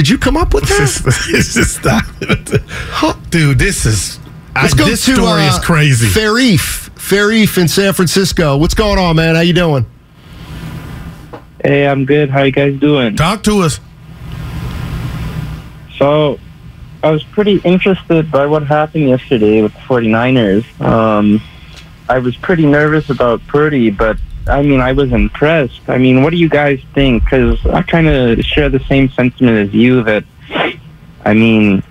Did 0.00 0.08
you 0.08 0.16
come 0.16 0.38
up 0.38 0.54
with 0.54 0.64
that? 0.68 1.28
it's 1.28 1.52
just 1.52 1.76
stop. 1.76 3.20
Dude, 3.28 3.58
this 3.58 3.84
is 3.84 4.18
I, 4.56 4.62
Let's 4.62 4.72
go 4.72 4.86
this 4.86 5.04
to 5.04 5.12
story 5.12 5.42
uh, 5.42 5.48
is 5.54 5.58
crazy. 5.58 6.06
Farif. 6.06 6.88
Farif 6.94 7.58
in 7.58 7.68
San 7.68 7.92
Francisco. 7.92 8.56
What's 8.56 8.72
going 8.72 8.98
on, 8.98 9.16
man? 9.16 9.34
How 9.34 9.42
you 9.42 9.52
doing? 9.52 9.84
Hey, 11.62 11.86
I'm 11.86 12.06
good. 12.06 12.30
How 12.30 12.44
you 12.44 12.50
guys 12.50 12.80
doing? 12.80 13.14
Talk 13.14 13.42
to 13.42 13.58
us. 13.60 13.78
So, 15.98 16.40
I 17.02 17.10
was 17.10 17.22
pretty 17.22 17.58
interested 17.58 18.30
by 18.30 18.46
what 18.46 18.66
happened 18.66 19.06
yesterday 19.06 19.60
with 19.60 19.74
the 19.74 19.80
49ers. 19.80 20.80
Um, 20.80 21.42
I 22.08 22.20
was 22.20 22.38
pretty 22.38 22.64
nervous 22.64 23.10
about 23.10 23.46
Purdy, 23.48 23.90
but 23.90 24.16
I 24.50 24.62
mean, 24.62 24.80
I 24.80 24.92
was 24.92 25.12
impressed. 25.12 25.80
I 25.88 25.98
mean, 25.98 26.22
what 26.22 26.30
do 26.30 26.36
you 26.36 26.48
guys 26.48 26.80
think? 26.94 27.24
Because 27.24 27.64
I 27.66 27.82
kind 27.82 28.08
of 28.08 28.40
share 28.44 28.68
the 28.68 28.80
same 28.80 29.08
sentiment 29.10 29.68
as 29.68 29.74
you 29.74 30.02
that, 30.04 30.24
I 31.24 31.34
mean, 31.34 31.82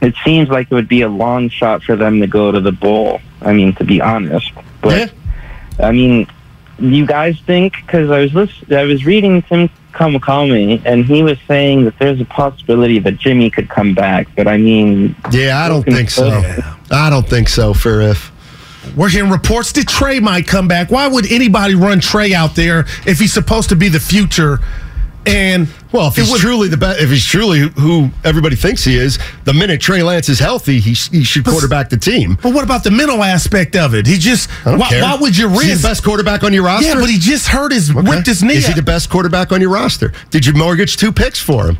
it 0.00 0.14
seems 0.24 0.48
like 0.48 0.66
it 0.70 0.74
would 0.74 0.88
be 0.88 1.02
a 1.02 1.08
long 1.08 1.48
shot 1.48 1.82
for 1.82 1.96
them 1.96 2.20
to 2.20 2.26
go 2.26 2.52
to 2.52 2.60
the 2.60 2.72
bowl. 2.72 3.20
I 3.40 3.52
mean, 3.52 3.74
to 3.74 3.84
be 3.84 4.00
honest. 4.00 4.50
But, 4.80 5.12
I 5.80 5.92
mean, 5.92 6.26
you 6.78 7.06
guys 7.06 7.38
think? 7.46 7.74
Because 7.76 8.10
I 8.10 8.20
was 8.20 8.34
listen- 8.34 8.74
I 8.74 8.82
was 8.84 9.04
reading 9.06 9.42
Tim 9.42 9.70
Kawakami, 9.92 10.82
and 10.84 11.04
he 11.04 11.22
was 11.22 11.38
saying 11.46 11.84
that 11.84 11.98
there's 11.98 12.20
a 12.20 12.24
possibility 12.24 12.98
that 12.98 13.18
Jimmy 13.18 13.50
could 13.50 13.68
come 13.68 13.94
back. 13.94 14.26
But 14.36 14.48
I 14.48 14.56
mean, 14.56 15.14
Yeah, 15.30 15.62
I 15.64 15.68
don't 15.68 15.84
think 15.84 16.10
so. 16.10 16.42
I 16.90 17.10
don't 17.10 17.28
think 17.28 17.48
so, 17.48 17.72
Farif. 17.72 18.30
We're 18.96 19.08
hearing 19.08 19.30
reports 19.30 19.72
that 19.72 19.88
Trey 19.88 20.20
might 20.20 20.46
come 20.46 20.68
back. 20.68 20.90
Why 20.90 21.06
would 21.08 21.30
anybody 21.30 21.74
run 21.74 22.00
Trey 22.00 22.34
out 22.34 22.54
there 22.56 22.80
if 23.06 23.18
he's 23.18 23.32
supposed 23.32 23.68
to 23.70 23.76
be 23.76 23.88
the 23.88 24.00
future? 24.00 24.60
And 25.24 25.68
Well, 25.92 26.08
if 26.08 26.16
he's 26.16 26.28
was- 26.28 26.40
truly 26.40 26.66
the 26.66 26.76
best, 26.76 27.00
if 27.00 27.08
he's 27.08 27.24
truly 27.24 27.70
who 27.78 28.10
everybody 28.24 28.56
thinks 28.56 28.82
he 28.82 28.96
is, 28.96 29.20
the 29.44 29.52
minute 29.54 29.80
Trey 29.80 30.02
Lance 30.02 30.28
is 30.28 30.40
healthy, 30.40 30.80
he, 30.80 30.94
he 30.94 31.22
should 31.22 31.44
quarterback 31.44 31.90
the 31.90 31.96
team. 31.96 32.36
But 32.42 32.52
what 32.52 32.64
about 32.64 32.82
the 32.82 32.90
mental 32.90 33.22
aspect 33.22 33.76
of 33.76 33.94
it? 33.94 34.04
He 34.04 34.18
just 34.18 34.50
why, 34.64 34.76
why 34.78 35.16
would 35.20 35.36
you 35.38 35.48
Is 35.48 35.62
he 35.62 35.68
risk? 35.70 35.82
the 35.82 35.88
best 35.88 36.02
quarterback 36.02 36.42
on 36.42 36.52
your 36.52 36.64
roster? 36.64 36.88
Yeah, 36.88 36.94
but 36.96 37.08
he 37.08 37.18
just 37.20 37.46
hurt 37.46 37.70
his 37.70 37.90
Okay. 37.90 38.00
ripped 38.10 38.26
his 38.26 38.42
knee. 38.42 38.54
Is 38.54 38.66
he 38.66 38.72
the 38.74 38.82
best 38.82 39.10
quarterback 39.10 39.52
on 39.52 39.60
your 39.60 39.70
roster? 39.70 40.12
Did 40.30 40.44
you 40.44 40.54
mortgage 40.54 40.96
two 40.96 41.12
picks 41.12 41.38
for 41.38 41.66
him? 41.68 41.78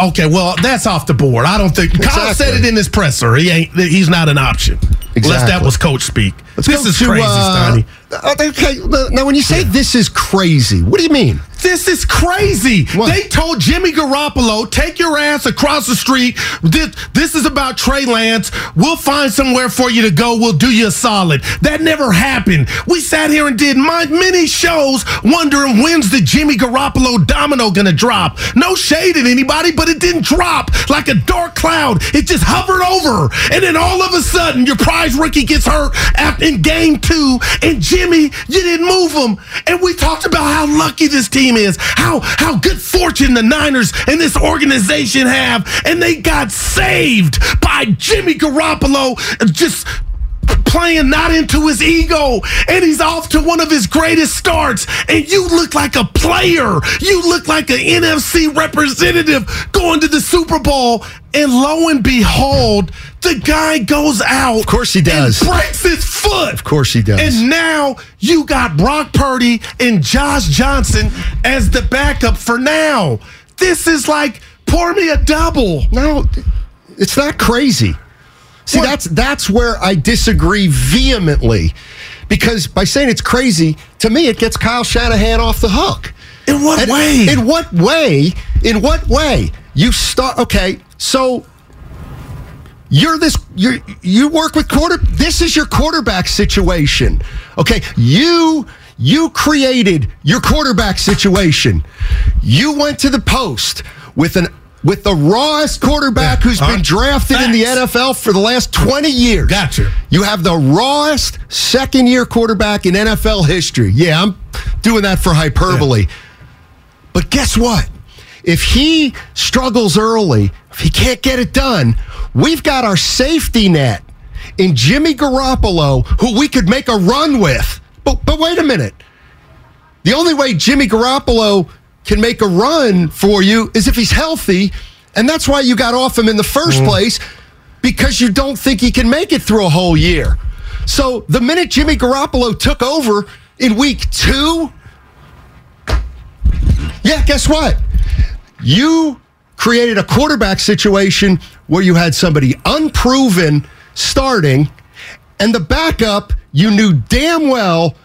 okay, 0.00 0.26
well 0.26 0.54
that's 0.60 0.86
off 0.86 1.06
the 1.06 1.14
board. 1.14 1.44
I 1.46 1.58
don't 1.58 1.74
think 1.76 2.00
Kyle 2.02 2.34
said 2.34 2.54
it 2.54 2.64
in 2.64 2.74
his 2.74 2.88
presser. 2.88 3.36
He 3.36 3.50
ain't. 3.50 3.72
He's 3.74 4.08
not 4.08 4.28
an 4.28 4.38
option 4.38 4.80
unless 5.16 5.42
that 5.48 5.62
was 5.62 5.76
coach 5.76 6.02
speak. 6.02 6.34
Let's 6.58 6.66
this 6.66 6.86
is 6.86 6.98
to, 6.98 7.04
crazy, 7.04 7.24
uh, 7.24 7.82
uh, 8.10 8.34
Okay, 8.40 8.80
now 9.14 9.24
when 9.24 9.36
you 9.36 9.42
say 9.42 9.62
this 9.62 9.94
is 9.94 10.08
crazy, 10.08 10.82
what 10.82 10.98
do 10.98 11.04
you 11.04 11.12
mean? 11.12 11.40
This 11.62 11.88
is 11.88 12.04
crazy. 12.04 12.86
What? 12.96 13.12
They 13.12 13.22
told 13.28 13.60
Jimmy 13.60 13.92
Garoppolo, 13.92 14.70
take 14.70 14.98
your 14.98 15.18
ass 15.18 15.44
across 15.46 15.86
the 15.86 15.96
street. 15.96 16.38
This, 16.62 16.94
this 17.12 17.34
is 17.34 17.46
about 17.46 17.76
Trey 17.76 18.06
Lance. 18.06 18.52
We'll 18.76 18.96
find 18.96 19.32
somewhere 19.32 19.68
for 19.68 19.90
you 19.90 20.02
to 20.02 20.10
go. 20.10 20.36
We'll 20.36 20.52
do 20.52 20.70
you 20.70 20.88
a 20.88 20.90
solid. 20.90 21.42
That 21.62 21.80
never 21.80 22.12
happened. 22.12 22.68
We 22.86 23.00
sat 23.00 23.30
here 23.30 23.48
and 23.48 23.58
did 23.58 23.76
my 23.76 24.06
many 24.06 24.46
shows 24.46 25.04
wondering 25.24 25.78
when's 25.82 26.10
the 26.10 26.20
Jimmy 26.20 26.56
Garoppolo 26.56 27.26
domino 27.26 27.70
gonna 27.70 27.92
drop. 27.92 28.38
No 28.54 28.74
shade 28.74 29.16
at 29.16 29.26
anybody, 29.26 29.72
but 29.72 29.88
it 29.88 29.98
didn't 29.98 30.24
drop 30.24 30.70
like 30.88 31.08
a 31.08 31.14
dark 31.14 31.56
cloud. 31.56 31.98
It 32.14 32.26
just 32.26 32.44
hovered 32.46 32.82
over. 32.82 33.34
And 33.52 33.64
then 33.64 33.76
all 33.76 34.02
of 34.02 34.14
a 34.14 34.22
sudden, 34.22 34.64
your 34.64 34.76
prize 34.76 35.16
rookie 35.16 35.44
gets 35.44 35.66
hurt 35.66 35.94
after, 36.16 36.44
in 36.48 36.62
game 36.62 36.98
two, 36.98 37.38
and 37.62 37.80
Jimmy, 37.80 38.22
you 38.22 38.62
didn't 38.62 38.86
move 38.86 39.12
him. 39.12 39.38
And 39.66 39.80
we 39.80 39.94
talked 39.94 40.24
about 40.24 40.42
how 40.42 40.66
lucky 40.66 41.06
this 41.06 41.28
team 41.28 41.56
is, 41.56 41.76
how 41.78 42.20
how 42.20 42.58
good 42.58 42.80
fortune 42.80 43.34
the 43.34 43.42
Niners 43.42 43.92
and 44.08 44.20
this 44.20 44.36
organization 44.36 45.26
have, 45.26 45.68
and 45.84 46.02
they 46.02 46.16
got 46.16 46.50
saved 46.50 47.38
by 47.60 47.84
Jimmy 47.96 48.34
Garoppolo 48.34 49.16
just 49.52 49.86
playing 50.68 51.08
not 51.08 51.34
into 51.34 51.66
his 51.66 51.82
ego 51.82 52.40
and 52.68 52.84
he's 52.84 53.00
off 53.00 53.28
to 53.30 53.40
one 53.40 53.58
of 53.60 53.70
his 53.70 53.86
greatest 53.86 54.36
starts 54.36 54.86
and 55.08 55.26
you 55.28 55.48
look 55.48 55.74
like 55.74 55.96
a 55.96 56.04
player 56.04 56.78
you 57.00 57.22
look 57.22 57.48
like 57.48 57.70
an 57.70 57.78
NFC 57.78 58.54
representative 58.54 59.48
going 59.72 59.98
to 60.00 60.08
the 60.08 60.20
Super 60.20 60.58
Bowl 60.58 61.04
and 61.34 61.50
lo 61.52 61.88
and 61.88 62.04
behold 62.04 62.92
the 63.22 63.40
guy 63.44 63.78
goes 63.78 64.20
out 64.22 64.60
Of 64.60 64.66
course 64.66 64.92
he 64.92 65.00
does. 65.00 65.40
and 65.40 65.50
breaks 65.50 65.82
his 65.82 66.04
foot 66.04 66.52
Of 66.52 66.64
course 66.64 66.92
he 66.92 67.02
does. 67.02 67.18
and 67.20 67.48
now 67.50 67.96
you 68.18 68.44
got 68.44 68.76
Brock 68.76 69.12
Purdy 69.12 69.62
and 69.80 70.02
Josh 70.02 70.48
Johnson 70.48 71.10
as 71.44 71.70
the 71.70 71.82
backup 71.82 72.36
for 72.36 72.58
now 72.58 73.18
this 73.56 73.86
is 73.86 74.06
like 74.06 74.40
pour 74.66 74.92
me 74.92 75.08
a 75.10 75.16
double 75.16 75.84
No, 75.90 76.26
it's 76.98 77.16
not 77.16 77.38
crazy. 77.38 77.94
See, 78.68 78.80
that's 78.82 79.04
that's 79.06 79.48
where 79.48 79.82
I 79.82 79.94
disagree 79.94 80.66
vehemently. 80.68 81.72
Because 82.28 82.66
by 82.66 82.84
saying 82.84 83.08
it's 83.08 83.22
crazy, 83.22 83.78
to 84.00 84.10
me 84.10 84.26
it 84.26 84.38
gets 84.38 84.58
Kyle 84.58 84.84
Shanahan 84.84 85.40
off 85.40 85.60
the 85.62 85.70
hook. 85.70 86.12
in 86.46 86.62
what 86.62 86.82
And- 86.82 86.90
way 86.92 87.26
In 87.28 87.46
what 87.46 87.72
way? 87.72 88.34
In 88.62 88.82
what 88.82 89.08
way? 89.08 89.52
You 89.72 89.90
start 89.90 90.38
okay, 90.38 90.80
so 90.98 91.46
you're 92.90 93.18
this 93.18 93.36
you 93.56 93.82
you 94.02 94.28
work 94.28 94.54
with 94.54 94.68
quarter 94.68 94.98
this 94.98 95.40
is 95.40 95.56
your 95.56 95.66
quarterback 95.66 96.28
situation. 96.28 97.22
Okay, 97.56 97.80
you 97.96 98.66
you 98.98 99.30
created 99.30 100.10
your 100.24 100.40
quarterback 100.42 100.98
situation. 100.98 101.82
You 102.42 102.72
went 102.78 102.98
to 102.98 103.08
the 103.08 103.20
post 103.20 103.82
with 104.14 104.36
an 104.36 104.48
with 104.88 105.04
the 105.04 105.14
rawest 105.14 105.80
quarterback 105.82 106.38
Yeah. 106.38 106.44
who's 106.50 106.60
All 106.62 106.68
been 106.68 106.76
right. 106.76 106.84
drafted 106.84 107.40
in 107.42 107.52
the 107.52 107.62
NFL 107.64 108.14
for 108.14 108.32
the 108.32 108.38
last 108.38 108.72
20 108.72 109.08
years. 109.10 109.46
Gotcha. 109.48 109.92
You 110.08 110.22
have 110.22 110.42
the 110.42 110.56
rawest 110.56 111.38
second 111.48 112.06
year 112.06 112.24
quarterback 112.24 112.86
in 112.86 112.94
NFL 112.94 113.46
history. 113.46 113.90
Yeah, 113.94 114.22
I'm 114.22 114.38
doing 114.82 115.02
that 115.02 115.18
for 115.18 115.34
hyperbole. 115.34 116.06
But 117.12 117.28
guess 117.30 117.56
what? 117.56 117.88
If 118.44 118.62
he 118.62 119.14
struggles 119.34 119.98
early, 119.98 120.50
if 120.72 120.78
he 120.80 120.88
can't 120.88 121.20
get 121.20 121.38
it 121.38 121.52
done, 121.52 121.96
we've 122.34 122.62
got 122.62 122.84
our 122.84 122.96
safety 122.96 123.68
net 123.68 124.02
in 124.56 124.74
Jimmy 124.74 125.14
Garoppolo, 125.14 126.06
who 126.20 126.38
we 126.38 126.48
could 126.48 126.68
make 126.68 126.88
a 126.88 126.96
run 126.96 127.40
with. 127.40 127.80
But, 128.04 128.24
but 128.24 128.38
wait 128.38 128.58
a 128.58 128.62
minute. 128.62 128.94
The 130.04 130.14
only 130.14 130.32
way 130.32 130.54
Jimmy 130.54 130.86
Garoppolo 130.88 131.68
can 132.08 132.20
make 132.20 132.40
a 132.40 132.46
run 132.46 133.08
for 133.08 133.42
you 133.42 133.70
is 133.74 133.86
if 133.86 133.94
he's 133.94 134.10
healthy. 134.10 134.72
And 135.14 135.28
that's 135.28 135.46
why 135.46 135.60
you 135.60 135.76
got 135.76 135.94
off 135.94 136.18
him 136.18 136.28
in 136.28 136.38
the 136.38 136.42
1st 136.42 136.80
mm. 136.80 136.86
place 136.86 137.20
because 137.82 138.20
you 138.20 138.30
don't 138.32 138.58
think 138.58 138.80
he 138.80 138.90
can 138.90 139.08
make 139.08 139.32
it 139.32 139.42
through 139.42 139.66
a 139.66 139.68
whole 139.68 139.96
year. 139.96 140.38
So 140.86 141.26
the 141.28 141.40
minute 141.40 141.70
Jimmy 141.70 141.96
Garoppolo 141.96 142.58
took 142.58 142.82
over 142.82 143.26
in 143.58 143.76
week 143.76 144.10
two, 144.10 144.72
yeah, 147.02 147.22
guess 147.26 147.46
what? 147.46 147.76
You 148.62 149.20
created 149.56 149.98
a 149.98 150.04
quarterback 150.04 150.60
situation 150.60 151.38
where 151.66 151.82
you 151.82 151.94
had 151.94 152.14
somebody 152.14 152.54
unproven 152.64 153.66
starting, 153.94 154.70
and 155.40 155.54
the 155.54 155.60
backup 155.60 156.32
you 156.52 156.70
knew 156.70 156.94
damn 156.94 157.48
well 157.48 157.96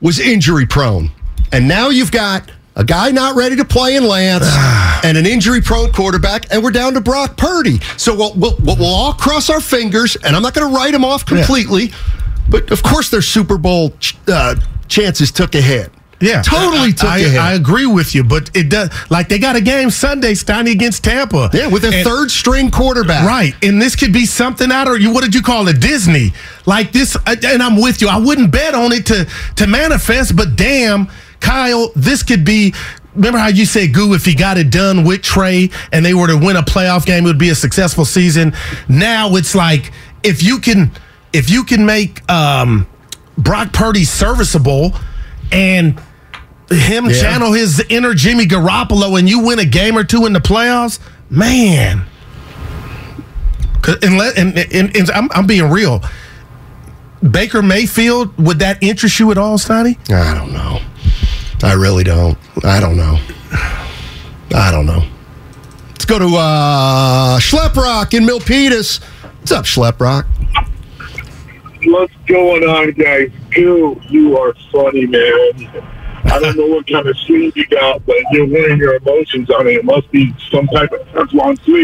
was 0.00 0.18
injury 0.18 0.66
prone. 0.66 1.10
And 1.52 1.68
now 1.68 1.90
you've 1.90 2.10
got 2.10 2.50
a 2.76 2.84
guy 2.84 3.10
not 3.10 3.36
ready 3.36 3.56
to 3.56 3.64
play 3.64 3.96
in 3.96 4.06
Lance 4.06 4.46
and 5.04 5.16
an 5.16 5.26
injury 5.26 5.60
prone 5.60 5.92
quarterback, 5.92 6.52
and 6.52 6.62
we're 6.62 6.70
down 6.70 6.94
to 6.94 7.00
Brock 7.00 7.36
Purdy. 7.36 7.78
So 7.96 8.14
we'll, 8.14 8.34
we'll, 8.34 8.56
we'll 8.62 8.84
all 8.84 9.12
cross 9.12 9.50
our 9.50 9.60
fingers, 9.60 10.16
and 10.16 10.34
I'm 10.34 10.42
not 10.42 10.54
going 10.54 10.68
to 10.68 10.74
write 10.76 10.92
them 10.92 11.04
off 11.04 11.24
completely, 11.24 11.92
but 12.48 12.70
of 12.70 12.82
course 12.82 13.10
their 13.10 13.22
Super 13.22 13.58
Bowl 13.58 13.90
ch- 14.00 14.16
uh, 14.28 14.56
chances 14.88 15.30
took 15.30 15.54
a 15.54 15.60
hit. 15.60 15.90
Yeah, 16.20 16.40
Totally 16.42 16.88
I, 16.88 16.90
took 16.92 17.10
I, 17.10 17.18
a 17.18 17.28
hit. 17.28 17.38
I 17.40 17.52
agree 17.52 17.86
with 17.86 18.14
you, 18.14 18.24
but 18.24 18.50
it 18.54 18.70
does 18.70 18.88
like 19.10 19.28
they 19.28 19.38
got 19.38 19.56
a 19.56 19.60
game 19.60 19.90
Sunday, 19.90 20.32
Steiny 20.32 20.70
against 20.72 21.04
Tampa. 21.04 21.50
Yeah, 21.52 21.66
with 21.66 21.84
a 21.84 21.88
And- 21.94 22.06
third 22.06 22.30
string 22.30 22.70
quarterback. 22.70 23.26
Right, 23.26 23.54
and 23.62 23.82
this 23.82 23.94
could 23.94 24.12
be 24.12 24.24
something 24.24 24.70
out 24.72 24.88
of 24.88 25.00
you. 25.00 25.12
What 25.12 25.22
did 25.24 25.34
you 25.34 25.42
call 25.42 25.68
it? 25.68 25.80
Disney. 25.80 26.32
Like 26.66 26.92
this, 26.92 27.16
and 27.26 27.62
I'm 27.62 27.76
with 27.78 28.00
you. 28.00 28.08
I 28.08 28.16
wouldn't 28.16 28.50
bet 28.50 28.74
on 28.74 28.92
it 28.92 29.04
to 29.06 29.26
to 29.56 29.66
manifest, 29.66 30.34
but 30.34 30.56
damn, 30.56 31.08
Kyle, 31.44 31.90
this 31.94 32.22
could 32.22 32.44
be. 32.44 32.74
Remember 33.14 33.38
how 33.38 33.46
you 33.48 33.64
said, 33.66 33.92
"Goo," 33.94 34.14
if 34.14 34.24
he 34.24 34.34
got 34.34 34.56
it 34.58 34.70
done 34.70 35.04
with 35.04 35.22
Trey 35.22 35.70
and 35.92 36.04
they 36.04 36.14
were 36.14 36.26
to 36.26 36.36
win 36.36 36.56
a 36.56 36.62
playoff 36.62 37.06
game, 37.06 37.24
it 37.24 37.28
would 37.28 37.38
be 37.38 37.50
a 37.50 37.54
successful 37.54 38.04
season. 38.04 38.54
Now 38.88 39.36
it's 39.36 39.54
like 39.54 39.92
if 40.24 40.42
you 40.42 40.58
can, 40.58 40.90
if 41.32 41.48
you 41.50 41.62
can 41.64 41.86
make 41.86 42.28
um, 42.30 42.86
Brock 43.38 43.72
Purdy 43.72 44.04
serviceable 44.04 44.94
and 45.52 46.00
him 46.70 47.06
Yeah. 47.06 47.20
channel 47.20 47.52
his 47.52 47.78
inner 47.88 48.14
Jimmy 48.14 48.46
Garoppolo 48.46 49.16
and 49.18 49.28
you 49.28 49.40
win 49.40 49.58
a 49.60 49.64
game 49.66 49.96
or 49.98 50.02
two 50.02 50.24
in 50.26 50.32
the 50.32 50.40
playoffs, 50.40 50.98
man. 51.30 52.06
And, 54.02 54.16
let, 54.16 54.38
and, 54.38 54.56
and, 54.58 54.96
and 54.96 55.10
I'm, 55.10 55.28
I'm 55.32 55.46
being 55.46 55.70
real. 55.70 56.02
Baker 57.28 57.62
Mayfield, 57.62 58.36
would 58.38 58.58
that 58.60 58.82
interest 58.82 59.20
you 59.20 59.30
at 59.30 59.36
all, 59.38 59.58
Stoney? 59.58 59.98
I 60.08 60.34
don't 60.34 60.52
know. 60.52 60.80
I 61.62 61.72
really 61.74 62.04
don't. 62.04 62.36
I 62.64 62.80
don't 62.80 62.96
know. 62.96 63.18
I 64.54 64.70
don't 64.70 64.86
know. 64.86 65.02
Let's 65.88 66.04
go 66.04 66.18
to 66.18 66.36
uh, 66.36 67.38
Schleprock 67.38 68.14
in 68.14 68.24
Milpitas. 68.24 69.02
What's 69.40 69.52
up, 69.52 69.64
Schleprock? 69.64 70.26
What's 71.86 72.14
going 72.26 72.64
on, 72.64 72.92
guys? 72.92 73.30
Goo, 73.50 74.00
you 74.08 74.38
are 74.38 74.54
funny, 74.72 75.06
man. 75.06 75.52
I 76.24 76.38
don't 76.40 76.56
know 76.56 76.66
what 76.66 76.86
kind 76.86 77.06
of 77.06 77.16
sleep 77.18 77.56
you 77.56 77.66
got, 77.66 78.04
but 78.06 78.16
you're 78.32 78.46
wearing 78.46 78.78
your 78.78 78.94
emotions 78.96 79.50
on 79.50 79.66
it. 79.66 79.74
It 79.74 79.84
must 79.84 80.10
be 80.10 80.34
some 80.50 80.66
type 80.68 80.92
of 80.92 81.00
Teflon 81.08 81.62
sleep. 81.64 81.83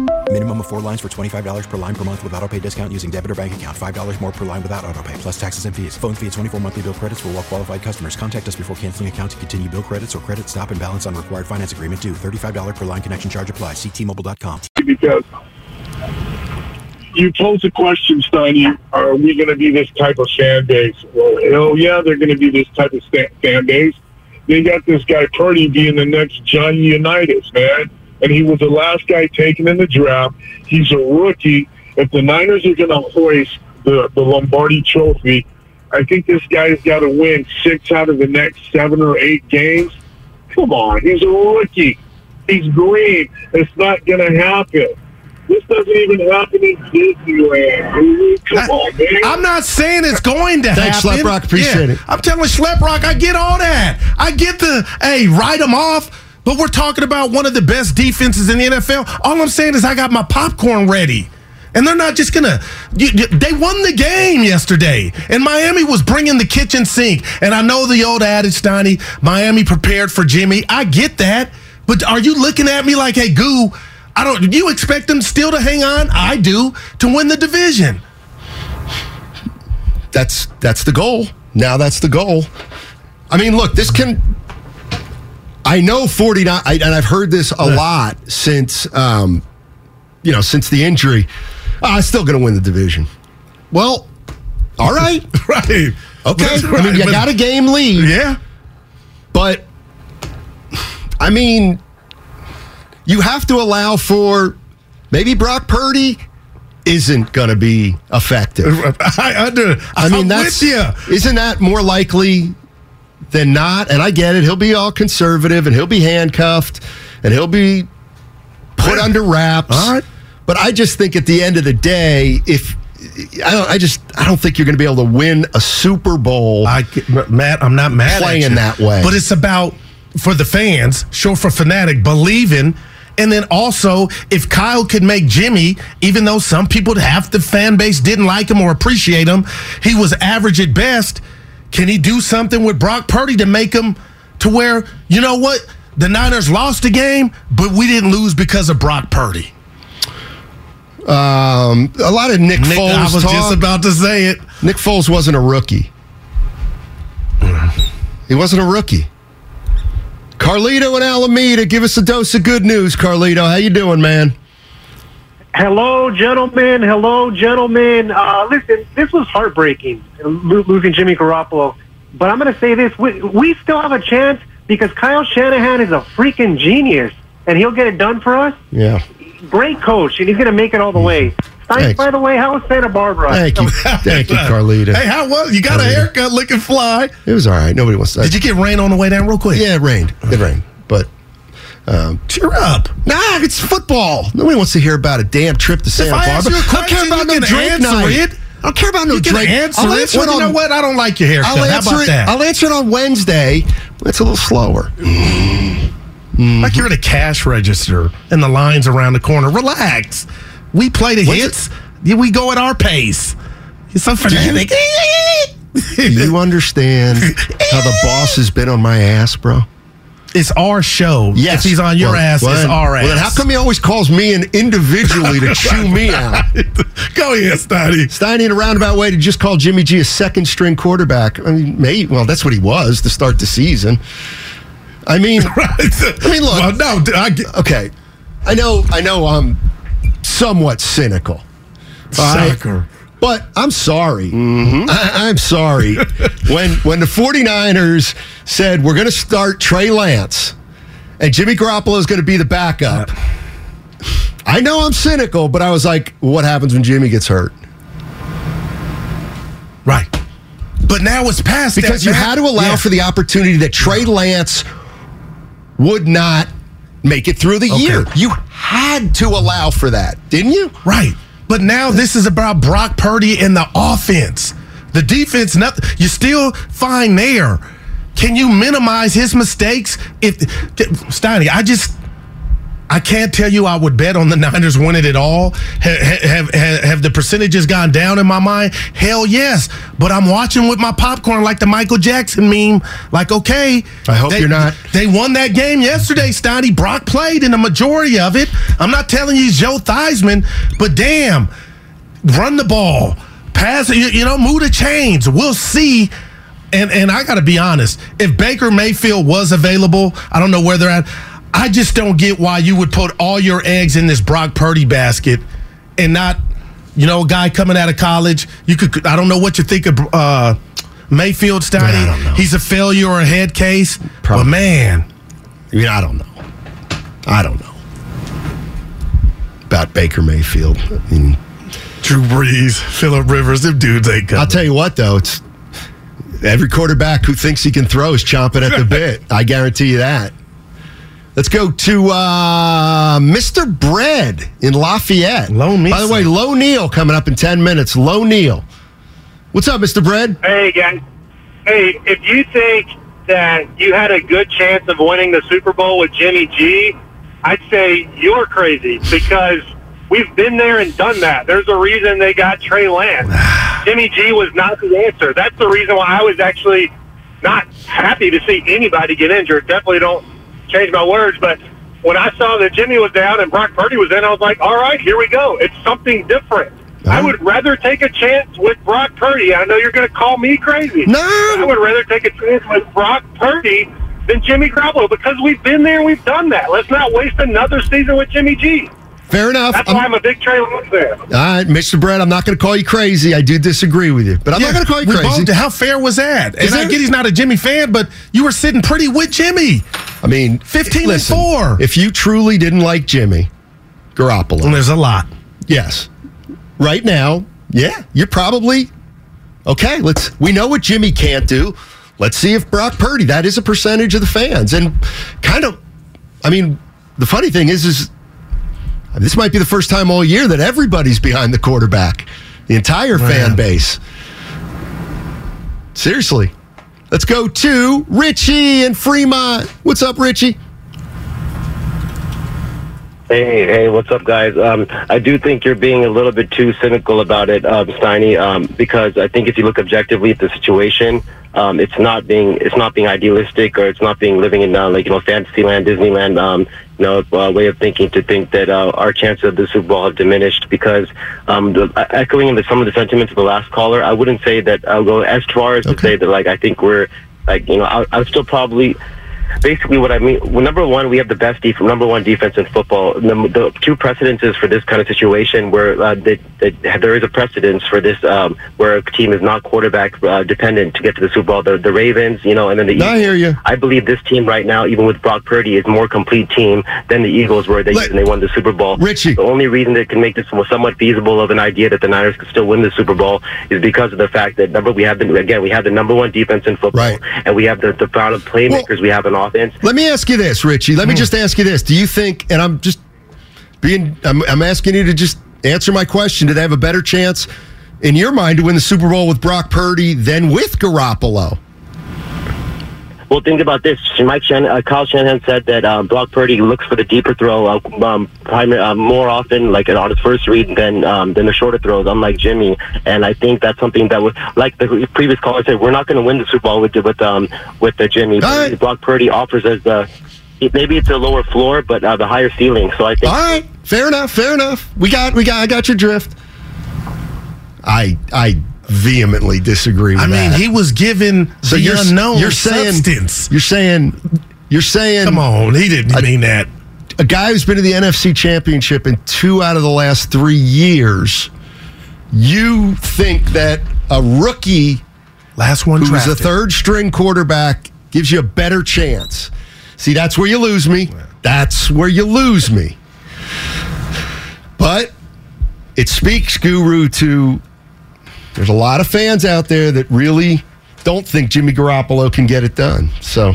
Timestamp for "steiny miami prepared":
68.61-70.11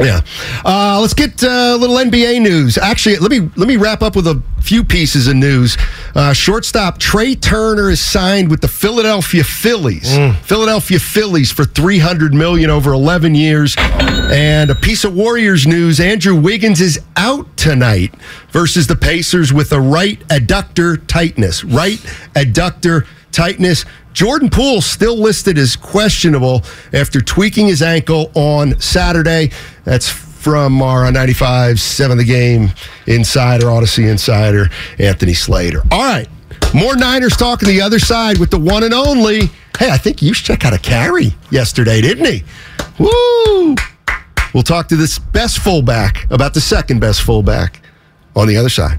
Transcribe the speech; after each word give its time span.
yeah. 0.00 0.20
Uh, 0.64 0.98
let's 1.00 1.14
get 1.14 1.42
uh, 1.42 1.74
a 1.74 1.76
little 1.76 1.96
NBA 1.96 2.40
news. 2.40 2.78
Actually, 2.78 3.16
let 3.16 3.30
me 3.30 3.50
let 3.56 3.68
me 3.68 3.76
wrap 3.76 4.02
up 4.02 4.14
with 4.14 4.26
a 4.26 4.42
few 4.60 4.84
pieces 4.84 5.26
of 5.26 5.36
news. 5.36 5.76
Uh, 6.14 6.32
shortstop 6.32 6.98
Trea 6.98 7.34
Turner 7.34 7.90
is 7.90 8.04
signed 8.04 8.50
with 8.50 8.60
the 8.60 8.68
Philadelphia 8.68 9.42
Phillies. 9.44 10.14
Philadelphia 10.42 10.98
Phillies 10.98 11.50
for 11.50 11.64
300 11.64 12.34
million 12.34 12.70
over 12.70 12.92
11 12.92 13.34
years. 13.34 13.74
And 13.78 14.70
a 14.70 14.74
piece 14.74 15.04
of 15.04 15.14
Warriors 15.14 15.66
news, 15.66 16.00
Andrew 16.00 16.34
Wiggins 16.34 16.80
is 16.80 17.00
out 17.16 17.56
tonight 17.56 18.14
versus 18.50 18.86
the 18.86 18.96
Pacers 18.96 19.52
with 19.52 19.72
a 19.72 19.80
right 19.80 20.20
adductor 20.28 21.04
tightness. 21.06 21.64
Right 21.64 21.98
adductor 22.34 23.06
tightness. 23.32 23.84
Jordan 24.12 24.50
Poole 24.50 24.80
still 24.80 25.16
listed 25.16 25.58
as 25.58 25.76
questionable 25.76 26.62
after 26.92 27.20
tweaking 27.20 27.66
his 27.66 27.82
ankle 27.82 28.30
on 28.34 28.78
Saturday. 28.80 29.50
That's 29.84 30.08
from 30.08 30.82
our 30.82 31.10
95 31.10 31.80
7 31.80 32.16
the 32.18 32.24
game 32.24 32.70
insider, 33.06 33.66
Audacy 33.66 34.08
insider, 34.10 34.70
Anthony 34.98 35.34
Slater. 35.34 35.82
All 35.90 36.02
right. 36.02 36.28
More 36.74 36.96
Niners 36.96 37.36
talking 37.36 37.68
the 37.68 37.80
other 37.80 37.98
side 37.98 38.38
with 38.38 38.50
the 38.50 38.58
one 38.58 38.82
and 38.82 38.94
only. 38.94 39.46
Hey, 39.78 39.90
I 39.90 39.98
think 39.98 40.18
Juszczyk 40.18 40.64
out 40.64 40.72
a 40.72 40.78
carry 40.78 41.34
yesterday, 41.50 42.00
didn't 42.00 42.24
he? 42.24 42.44
Woo! 42.98 43.76
We'll 44.52 44.62
talk 44.62 44.88
to 44.88 44.96
this 44.96 45.18
best 45.18 45.58
fullback 45.58 46.30
about 46.30 46.54
the 46.54 46.60
second 46.60 47.00
best 47.00 47.22
fullback 47.22 47.80
on 48.34 48.48
the 48.48 48.56
other 48.56 48.68
side. 48.68 48.98